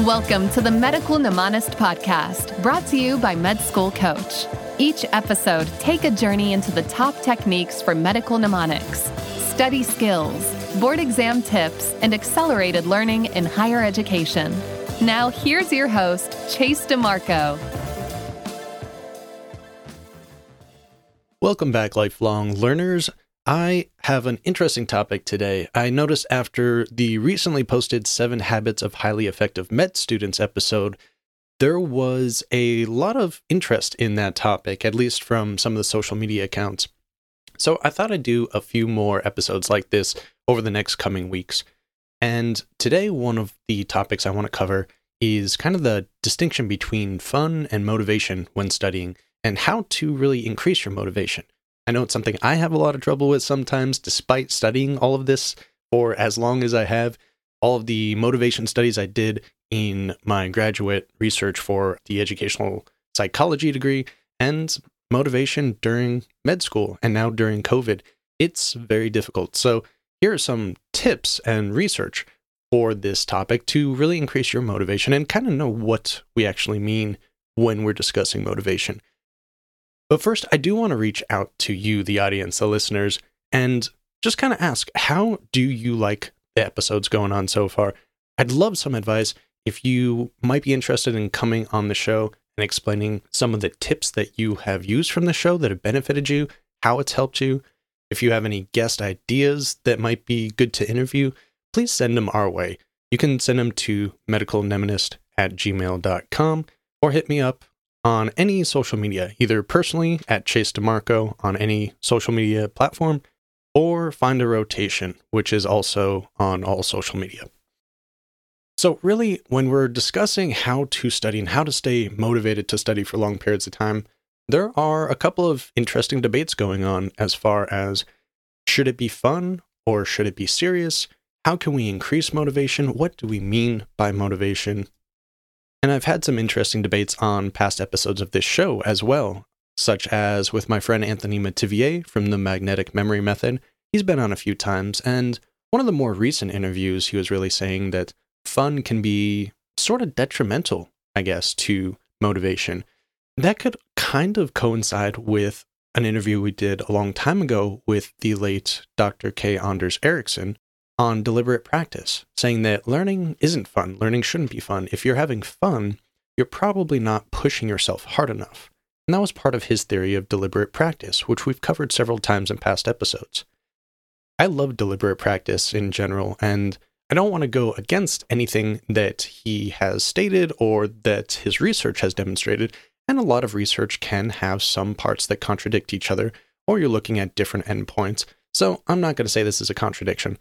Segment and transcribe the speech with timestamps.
[0.00, 4.46] Welcome to the Medical Mnemonist podcast, brought to you by Med School Coach.
[4.76, 9.02] Each episode, take a journey into the top techniques for medical mnemonics,
[9.38, 14.52] study skills, board exam tips, and accelerated learning in higher education.
[15.00, 17.56] Now, here's your host, Chase DeMarco.
[21.40, 23.10] Welcome back, lifelong learners.
[23.46, 25.68] I have an interesting topic today.
[25.74, 30.96] I noticed after the recently posted Seven Habits of Highly Effective Med Students episode,
[31.60, 35.84] there was a lot of interest in that topic, at least from some of the
[35.84, 36.88] social media accounts.
[37.58, 40.14] So I thought I'd do a few more episodes like this
[40.48, 41.64] over the next coming weeks.
[42.22, 44.88] And today, one of the topics I want to cover
[45.20, 50.46] is kind of the distinction between fun and motivation when studying and how to really
[50.46, 51.44] increase your motivation.
[51.86, 55.14] I know it's something I have a lot of trouble with sometimes, despite studying all
[55.14, 55.54] of this
[55.90, 57.18] for as long as I have.
[57.60, 63.72] All of the motivation studies I did in my graduate research for the educational psychology
[63.72, 64.04] degree
[64.38, 64.76] and
[65.10, 68.00] motivation during med school and now during COVID,
[68.38, 69.56] it's very difficult.
[69.56, 69.84] So,
[70.20, 72.26] here are some tips and research
[72.70, 76.78] for this topic to really increase your motivation and kind of know what we actually
[76.78, 77.18] mean
[77.54, 79.00] when we're discussing motivation.
[80.08, 83.18] But first, I do want to reach out to you, the audience, the listeners,
[83.52, 83.88] and
[84.22, 87.94] just kind of ask how do you like the episodes going on so far?
[88.38, 92.64] I'd love some advice if you might be interested in coming on the show and
[92.64, 96.28] explaining some of the tips that you have used from the show that have benefited
[96.28, 96.48] you,
[96.82, 97.62] how it's helped you.
[98.10, 101.32] If you have any guest ideas that might be good to interview,
[101.72, 102.78] please send them our way.
[103.10, 106.66] You can send them to medicalmnemonist at gmail.com
[107.00, 107.64] or hit me up
[108.04, 113.22] on any social media, either personally at Chase DeMarco on any social media platform,
[113.74, 117.48] or find a rotation, which is also on all social media.
[118.76, 123.04] So, really, when we're discussing how to study and how to stay motivated to study
[123.04, 124.04] for long periods of time,
[124.48, 128.04] there are a couple of interesting debates going on as far as
[128.68, 131.08] should it be fun or should it be serious?
[131.44, 132.94] How can we increase motivation?
[132.94, 134.88] What do we mean by motivation?
[135.84, 139.44] And I've had some interesting debates on past episodes of this show as well,
[139.76, 143.60] such as with my friend Anthony Metivier from the Magnetic Memory Method.
[143.92, 145.38] He's been on a few times, and
[145.72, 148.14] one of the more recent interviews, he was really saying that
[148.46, 152.86] fun can be sort of detrimental, I guess, to motivation.
[153.36, 158.14] That could kind of coincide with an interview we did a long time ago with
[158.20, 159.30] the late Dr.
[159.30, 159.58] K.
[159.58, 160.56] Anders Ericsson,
[160.98, 163.96] on deliberate practice, saying that learning isn't fun.
[164.00, 164.88] Learning shouldn't be fun.
[164.92, 165.98] If you're having fun,
[166.36, 168.70] you're probably not pushing yourself hard enough.
[169.06, 172.50] And that was part of his theory of deliberate practice, which we've covered several times
[172.50, 173.44] in past episodes.
[174.38, 176.78] I love deliberate practice in general, and
[177.10, 182.00] I don't want to go against anything that he has stated or that his research
[182.00, 182.74] has demonstrated.
[183.06, 186.32] And a lot of research can have some parts that contradict each other,
[186.66, 188.24] or you're looking at different endpoints.
[188.54, 190.38] So I'm not going to say this is a contradiction.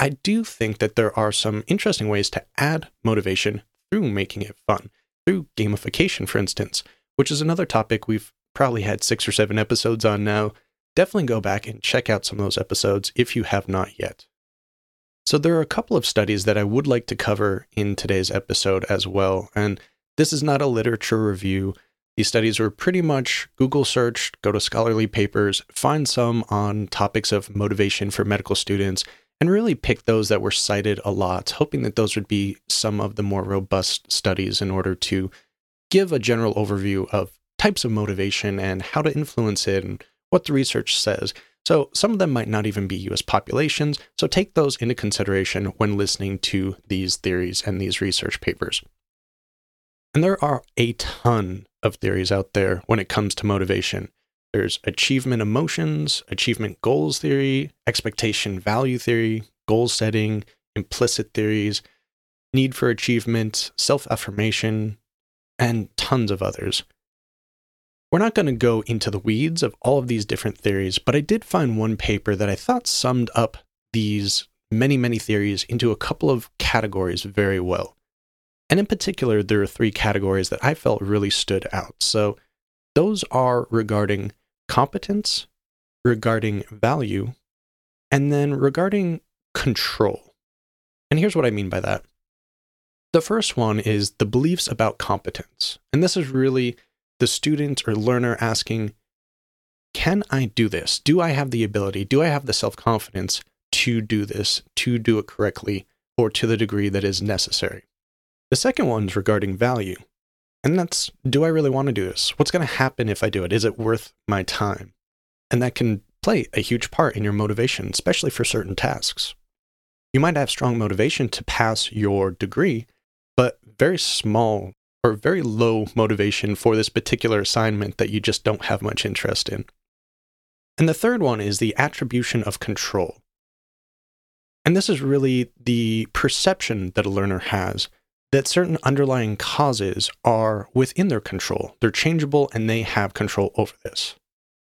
[0.00, 4.56] I do think that there are some interesting ways to add motivation through making it
[4.66, 4.88] fun,
[5.26, 6.82] through gamification, for instance,
[7.16, 10.52] which is another topic we've probably had six or seven episodes on now.
[10.96, 14.26] Definitely go back and check out some of those episodes if you have not yet.
[15.26, 18.30] So, there are a couple of studies that I would like to cover in today's
[18.30, 19.50] episode as well.
[19.54, 19.78] And
[20.16, 21.74] this is not a literature review.
[22.20, 27.32] These studies were pretty much Google searched, go to scholarly papers, find some on topics
[27.32, 29.04] of motivation for medical students,
[29.40, 33.00] and really pick those that were cited a lot, hoping that those would be some
[33.00, 35.30] of the more robust studies in order to
[35.90, 40.44] give a general overview of types of motivation and how to influence it and what
[40.44, 41.32] the research says.
[41.66, 45.72] So, some of them might not even be US populations, so take those into consideration
[45.78, 48.82] when listening to these theories and these research papers.
[50.12, 54.10] And there are a ton of theories out there when it comes to motivation.
[54.52, 61.82] There's achievement emotions, achievement goals theory, expectation value theory, goal setting, implicit theories,
[62.52, 64.98] need for achievement, self affirmation,
[65.58, 66.82] and tons of others.
[68.10, 71.14] We're not going to go into the weeds of all of these different theories, but
[71.14, 73.58] I did find one paper that I thought summed up
[73.92, 77.96] these many, many theories into a couple of categories very well.
[78.70, 81.96] And in particular, there are three categories that I felt really stood out.
[81.98, 82.38] So
[82.94, 84.32] those are regarding
[84.68, 85.48] competence,
[86.04, 87.32] regarding value,
[88.12, 89.20] and then regarding
[89.54, 90.34] control.
[91.10, 92.04] And here's what I mean by that.
[93.12, 95.80] The first one is the beliefs about competence.
[95.92, 96.76] And this is really
[97.18, 98.94] the student or learner asking,
[99.92, 101.00] can I do this?
[101.00, 102.04] Do I have the ability?
[102.04, 105.86] Do I have the self confidence to do this, to do it correctly,
[106.16, 107.82] or to the degree that is necessary?
[108.50, 109.96] The second one's regarding value.
[110.62, 112.38] And that's do I really want to do this?
[112.38, 113.52] What's going to happen if I do it?
[113.52, 114.92] Is it worth my time?
[115.50, 119.34] And that can play a huge part in your motivation, especially for certain tasks.
[120.12, 122.86] You might have strong motivation to pass your degree,
[123.36, 124.72] but very small
[125.02, 129.48] or very low motivation for this particular assignment that you just don't have much interest
[129.48, 129.64] in.
[130.76, 133.18] And the third one is the attribution of control.
[134.64, 137.88] And this is really the perception that a learner has
[138.32, 141.76] that certain underlying causes are within their control.
[141.80, 144.14] They're changeable and they have control over this.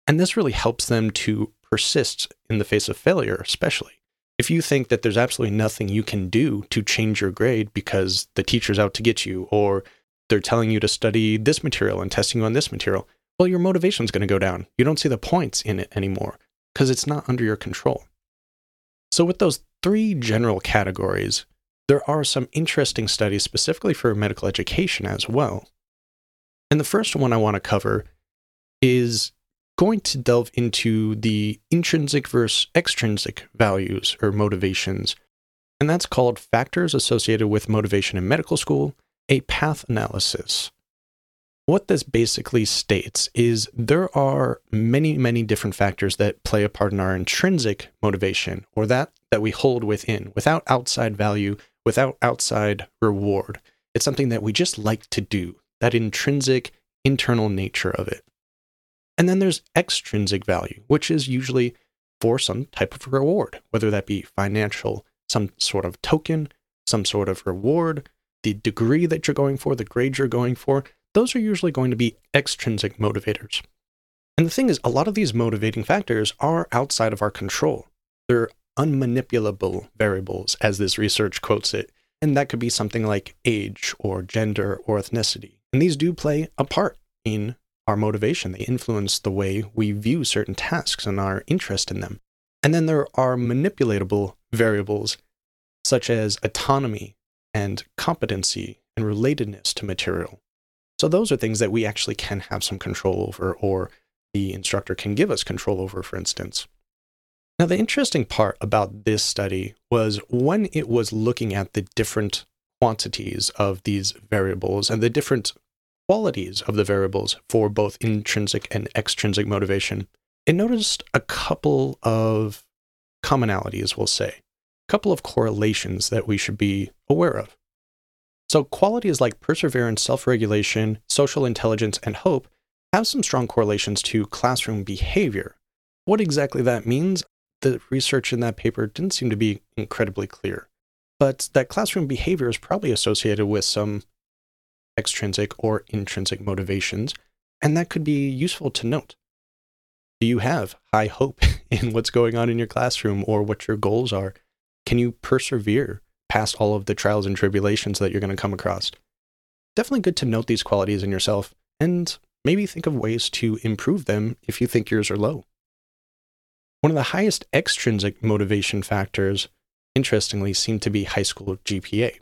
[0.07, 3.93] And this really helps them to persist in the face of failure, especially.
[4.39, 8.29] If you think that there's absolutely nothing you can do to change your grade because
[8.37, 9.83] the teacher's out to get you, or
[10.29, 13.09] they're telling you to study this material and testing you on this material,
[13.39, 14.67] well, your motivation's going to go down.
[14.79, 16.39] You don't see the points in it anymore
[16.73, 18.05] because it's not under your control.
[19.11, 21.45] So, with those three general categories,
[21.89, 25.69] there are some interesting studies specifically for medical education as well.
[26.71, 28.05] And the first one I want to cover
[28.81, 29.33] is
[29.79, 35.17] going to delve into the intrinsic versus extrinsic values or motivations.
[35.81, 38.95] And that's called Factors Associated with Motivation in Medical School,
[39.29, 40.71] a Path Analysis.
[41.67, 46.93] What this basically states is there are many, many different factors that play a part
[46.93, 51.57] in our intrinsic motivation, or that that we hold within, without outside value,
[51.89, 53.63] without outside reward.
[53.95, 58.23] It's something that we just like to do, that intrinsic internal nature of it.
[59.17, 61.75] And then there's extrinsic value, which is usually
[62.21, 66.53] for some type of reward, whether that be financial, some sort of token,
[66.87, 68.07] some sort of reward,
[68.43, 70.85] the degree that you're going for, the grade you're going for.
[71.15, 73.63] Those are usually going to be extrinsic motivators.
[74.37, 77.87] And the thing is, a lot of these motivating factors are outside of our control.
[78.29, 81.91] They're unmanipulable variables, as this research quotes it.
[82.23, 85.59] And that could be something like age or gender or ethnicity.
[85.73, 88.53] And these do play a part in our motivation.
[88.53, 92.21] They influence the way we view certain tasks and our interest in them.
[92.63, 95.17] And then there are manipulatable variables
[95.85, 97.17] such as autonomy
[97.55, 100.41] and competency and relatedness to material.
[101.01, 103.91] So those are things that we actually can have some control over, or
[104.35, 106.67] the instructor can give us control over, for instance.
[107.59, 112.45] Now, the interesting part about this study was when it was looking at the different
[112.81, 115.53] quantities of these variables and the different
[116.09, 120.07] qualities of the variables for both intrinsic and extrinsic motivation,
[120.47, 122.65] it noticed a couple of
[123.25, 127.57] commonalities, we'll say, a couple of correlations that we should be aware of.
[128.49, 132.49] So, qualities like perseverance, self regulation, social intelligence, and hope
[132.95, 135.57] have some strong correlations to classroom behavior.
[136.07, 137.25] What exactly that means,
[137.63, 140.69] the research in that paper didn't seem to be incredibly clear.
[141.19, 144.03] But that classroom behavior is probably associated with some
[144.99, 147.15] extrinsic or intrinsic motivations,
[147.61, 149.17] and that could be useful to note.
[150.21, 151.41] Do you have high hope
[151.71, 154.35] in what's going on in your classroom or what your goals are?
[154.87, 158.53] Can you persevere past all of the trials and tribulations that you're going to come
[158.53, 158.91] across?
[159.77, 164.07] Definitely good to note these qualities in yourself and maybe think of ways to improve
[164.07, 165.45] them if you think yours are low.
[166.81, 169.49] One of the highest extrinsic motivation factors,
[169.95, 172.19] interestingly, seem to be high school GPA.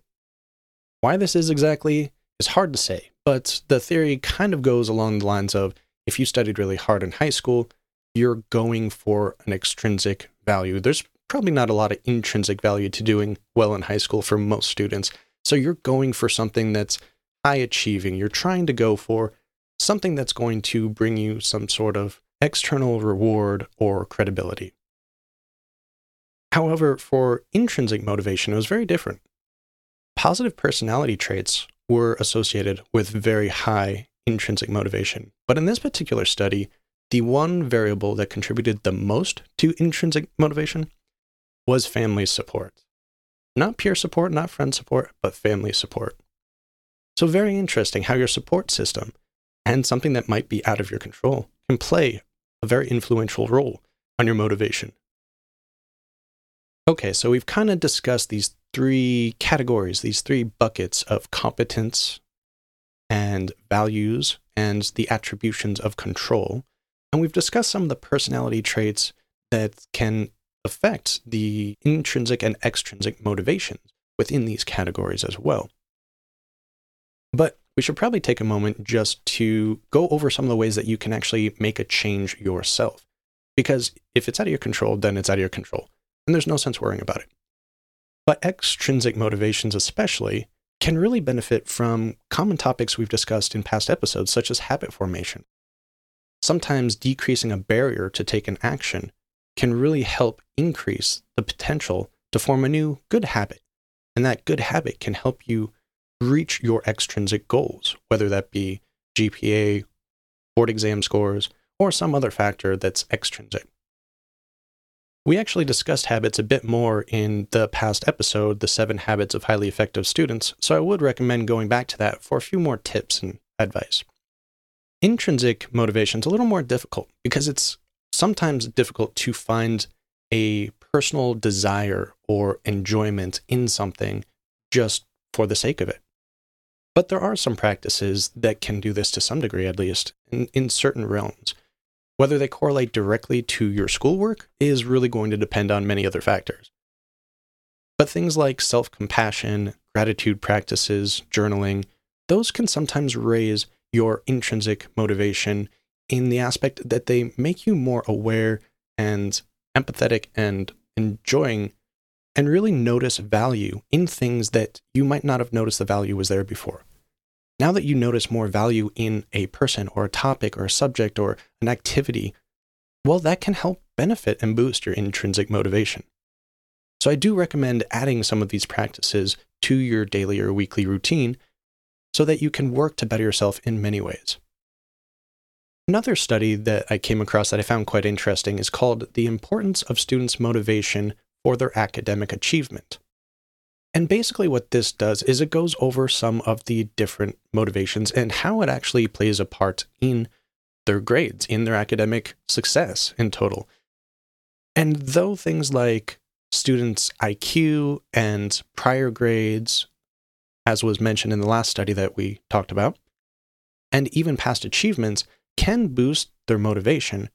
[1.03, 5.19] Why this is exactly is hard to say, but the theory kind of goes along
[5.19, 5.75] the lines of
[6.07, 7.69] if you studied really hard in high school,
[8.15, 10.81] you're going for an extrinsic value.
[10.81, 14.39] There's probably not a lot of intrinsic value to doing well in high school for
[14.39, 15.11] most students.
[15.45, 16.99] So you're going for something that's
[17.45, 18.15] high achieving.
[18.15, 19.33] You're trying to go for
[19.79, 24.73] something that's going to bring you some sort of external reward or credibility.
[26.53, 29.21] However, for intrinsic motivation, it was very different.
[30.15, 35.33] Positive personality traits were associated with very high intrinsic motivation.
[35.47, 36.69] But in this particular study,
[37.11, 40.91] the one variable that contributed the most to intrinsic motivation
[41.67, 42.85] was family support.
[43.55, 46.17] Not peer support, not friend support, but family support.
[47.17, 49.13] So, very interesting how your support system
[49.65, 52.23] and something that might be out of your control can play
[52.63, 53.83] a very influential role
[54.19, 54.93] on your motivation.
[56.89, 62.21] Okay, so we've kind of discussed these three categories, these three buckets of competence
[63.11, 66.65] and values and the attributions of control.
[67.13, 69.13] And we've discussed some of the personality traits
[69.51, 70.31] that can
[70.65, 73.81] affect the intrinsic and extrinsic motivations
[74.19, 75.71] within these categories as well.
[77.33, 80.77] But we should probably take a moment just to go over some of the ways
[80.77, 83.07] that you can actually make a change yourself.
[83.57, 85.91] Because if it's out of your control, then it's out of your control.
[86.27, 87.29] And there's no sense worrying about it.
[88.25, 90.49] But extrinsic motivations, especially,
[90.81, 95.45] can really benefit from common topics we've discussed in past episodes, such as habit formation.
[96.43, 99.13] Sometimes decreasing a barrier to take an action
[99.57, 103.61] can really help increase the potential to form a new good habit.
[104.15, 105.73] And that good habit can help you
[106.21, 108.81] reach your extrinsic goals, whether that be
[109.17, 109.85] GPA,
[110.55, 113.67] board exam scores, or some other factor that's extrinsic.
[115.27, 119.45] We actually discussed habits a bit more in the past episode, The Seven Habits of
[119.45, 122.77] Highly Effective Students, so I would recommend going back to that for a few more
[122.77, 124.05] tips and advice.
[125.03, 127.77] Intrinsic motivation is a little more difficult because it's
[128.13, 129.89] sometimes difficult to find
[130.33, 134.25] a personal desire or enjoyment in something
[134.71, 135.05] just
[135.35, 136.01] for the sake of it.
[136.97, 140.49] But there are some practices that can do this to some degree, at least, in,
[140.55, 141.55] in certain realms.
[142.17, 146.23] Whether they correlate directly to your schoolwork is really going to depend on many other
[146.23, 146.71] factors.
[147.99, 151.85] But things like self compassion, gratitude practices, journaling,
[152.29, 155.69] those can sometimes raise your intrinsic motivation
[156.09, 158.61] in the aspect that they make you more aware
[158.97, 159.43] and
[159.77, 161.73] empathetic and enjoying
[162.35, 166.29] and really notice value in things that you might not have noticed the value was
[166.29, 166.86] there before.
[167.59, 171.19] Now that you notice more value in a person or a topic or a subject
[171.19, 172.35] or an activity,
[173.05, 176.03] well, that can help benefit and boost your intrinsic motivation.
[177.01, 181.37] So I do recommend adding some of these practices to your daily or weekly routine
[182.13, 184.39] so that you can work to better yourself in many ways.
[185.89, 189.83] Another study that I came across that I found quite interesting is called The Importance
[189.83, 192.99] of Students' Motivation for Their Academic Achievement.
[193.97, 198.31] And basically, what this does is it goes over some of the different motivations and
[198.31, 200.29] how it actually plays a part in
[200.85, 203.67] their grades, in their academic success in total.
[204.75, 206.19] And though things like
[206.53, 209.87] students' IQ and prior grades,
[210.67, 212.99] as was mentioned in the last study that we talked about,
[213.91, 215.25] and even past achievements
[215.57, 217.31] can boost their motivation,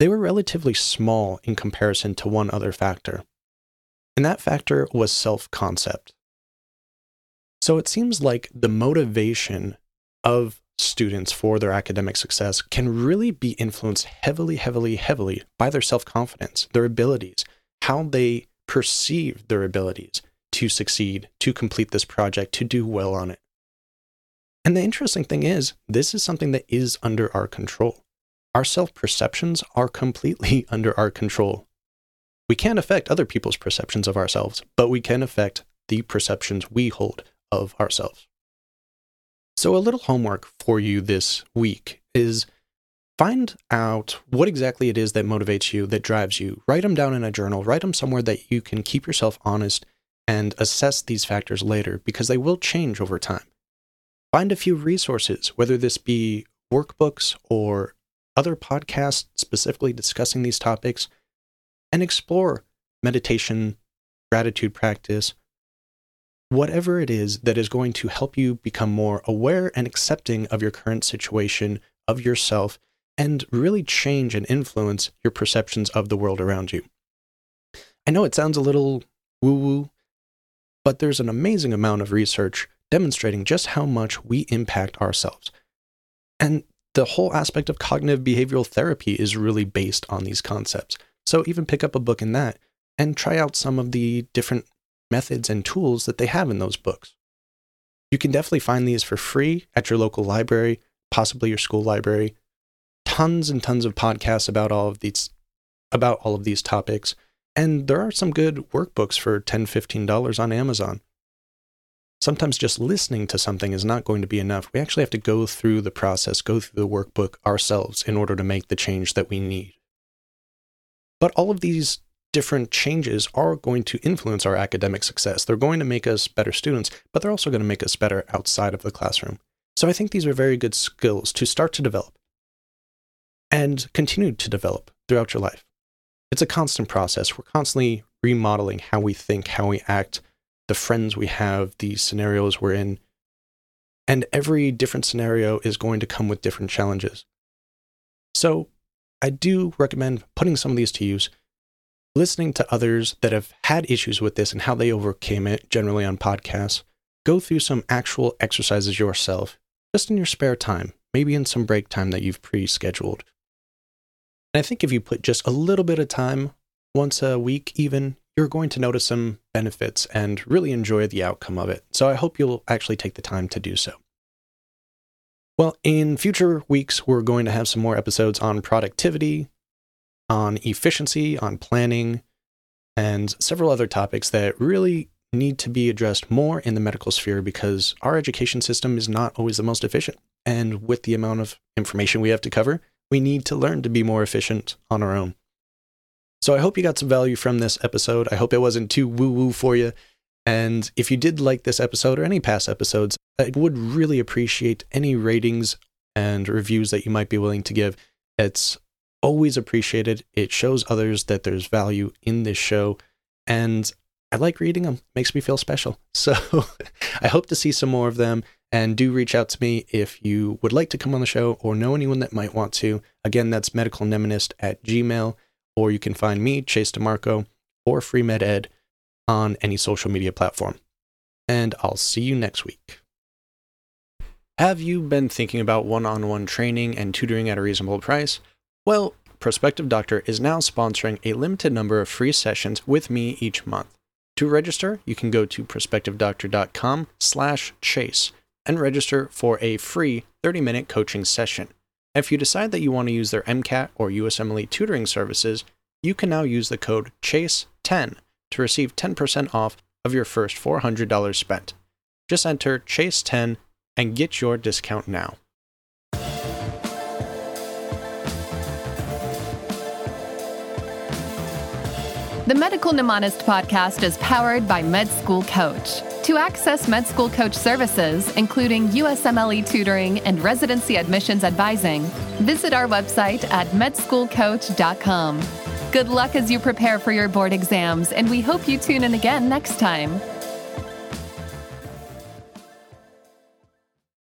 [0.00, 3.22] they were relatively small in comparison to one other factor.
[4.16, 6.12] And that factor was self concept.
[7.60, 9.76] So it seems like the motivation
[10.24, 15.80] of students for their academic success can really be influenced heavily, heavily, heavily by their
[15.80, 17.44] self confidence, their abilities,
[17.82, 23.30] how they perceive their abilities to succeed, to complete this project, to do well on
[23.30, 23.38] it.
[24.64, 28.04] And the interesting thing is, this is something that is under our control.
[28.54, 31.66] Our self perceptions are completely under our control.
[32.52, 36.90] We can't affect other people's perceptions of ourselves, but we can affect the perceptions we
[36.90, 38.28] hold of ourselves.
[39.56, 42.44] So, a little homework for you this week is
[43.18, 46.60] find out what exactly it is that motivates you, that drives you.
[46.68, 49.86] Write them down in a journal, write them somewhere that you can keep yourself honest
[50.28, 53.46] and assess these factors later because they will change over time.
[54.30, 57.94] Find a few resources, whether this be workbooks or
[58.36, 61.08] other podcasts specifically discussing these topics,
[61.92, 62.64] and explore
[63.02, 63.76] meditation,
[64.30, 65.34] gratitude practice,
[66.48, 70.62] whatever it is that is going to help you become more aware and accepting of
[70.62, 72.78] your current situation, of yourself,
[73.16, 76.82] and really change and influence your perceptions of the world around you.
[78.06, 79.04] I know it sounds a little
[79.40, 79.90] woo woo,
[80.84, 85.50] but there's an amazing amount of research demonstrating just how much we impact ourselves.
[86.40, 90.98] And the whole aspect of cognitive behavioral therapy is really based on these concepts.
[91.26, 92.58] So even pick up a book in that
[92.98, 94.66] and try out some of the different
[95.10, 97.14] methods and tools that they have in those books.
[98.10, 102.34] You can definitely find these for free at your local library, possibly your school library.
[103.04, 105.30] Tons and tons of podcasts about all of these
[105.90, 107.14] about all of these topics.
[107.54, 111.02] And there are some good workbooks for $10, $15 on Amazon
[112.22, 114.72] sometimes just listening to something is not going to be enough.
[114.72, 118.36] We actually have to go through the process, go through the workbook ourselves in order
[118.36, 119.74] to make the change that we need.
[121.22, 122.00] But all of these
[122.32, 125.44] different changes are going to influence our academic success.
[125.44, 128.24] They're going to make us better students, but they're also going to make us better
[128.30, 129.38] outside of the classroom.
[129.76, 132.18] So I think these are very good skills to start to develop
[133.52, 135.64] and continue to develop throughout your life.
[136.32, 137.38] It's a constant process.
[137.38, 140.22] We're constantly remodeling how we think, how we act,
[140.66, 142.98] the friends we have, the scenarios we're in.
[144.08, 147.24] And every different scenario is going to come with different challenges.
[148.34, 148.70] So
[149.22, 151.30] I do recommend putting some of these to use,
[152.16, 156.04] listening to others that have had issues with this and how they overcame it, generally
[156.04, 156.82] on podcasts.
[157.24, 159.60] Go through some actual exercises yourself,
[159.94, 163.22] just in your spare time, maybe in some break time that you've pre scheduled.
[164.52, 166.50] And I think if you put just a little bit of time,
[166.92, 171.58] once a week even, you're going to notice some benefits and really enjoy the outcome
[171.58, 171.84] of it.
[171.92, 174.01] So I hope you'll actually take the time to do so.
[175.62, 179.46] Well, in future weeks, we're going to have some more episodes on productivity,
[180.28, 182.20] on efficiency, on planning,
[182.96, 187.42] and several other topics that really need to be addressed more in the medical sphere
[187.42, 190.18] because our education system is not always the most efficient.
[190.44, 192.80] And with the amount of information we have to cover,
[193.12, 195.36] we need to learn to be more efficient on our own.
[196.40, 198.26] So I hope you got some value from this episode.
[198.32, 199.92] I hope it wasn't too woo woo for you.
[200.44, 204.84] And if you did like this episode or any past episodes, I would really appreciate
[204.92, 205.76] any ratings
[206.16, 207.96] and reviews that you might be willing to give.
[208.38, 208.76] It's
[209.22, 210.24] always appreciated.
[210.34, 212.98] It shows others that there's value in this show.
[213.46, 213.92] And
[214.32, 215.98] I like reading them, makes me feel special.
[216.14, 216.34] So
[217.20, 218.44] I hope to see some more of them.
[218.70, 221.58] And do reach out to me if you would like to come on the show
[221.60, 223.02] or know anyone that might want to.
[223.24, 225.36] Again, that's medicalmnemonist at gmail
[225.76, 227.46] or you can find me, Chase DeMarco,
[227.84, 228.66] or FreeMedEd
[229.32, 230.78] on any social media platform.
[231.48, 233.00] And I'll see you next week.
[234.58, 238.40] Have you been thinking about one on one training and tutoring at a reasonable price?
[238.86, 243.66] Well, Prospective Doctor is now sponsoring a limited number of free sessions with me each
[243.66, 243.88] month.
[244.36, 248.32] To register, you can go to prospectivedoctor.com slash chase
[248.64, 251.68] and register for a free 30-minute coaching session.
[252.14, 255.64] If you decide that you want to use their MCAT or USMLE tutoring services,
[256.02, 258.16] you can now use the code CHASE10
[258.52, 261.74] to receive 10% off of your first $400 spent.
[262.28, 263.56] Just enter CHASE10
[263.96, 265.36] and get your discount now.
[272.44, 276.02] The Medical Mnemonist podcast is powered by Med School Coach.
[276.24, 282.02] To access med school coach services, including USMLE tutoring and residency admissions advising,
[282.40, 285.61] visit our website at medschoolcoach.com.
[285.92, 289.12] Good luck as you prepare for your board exams, and we hope you tune in
[289.12, 290.31] again next time.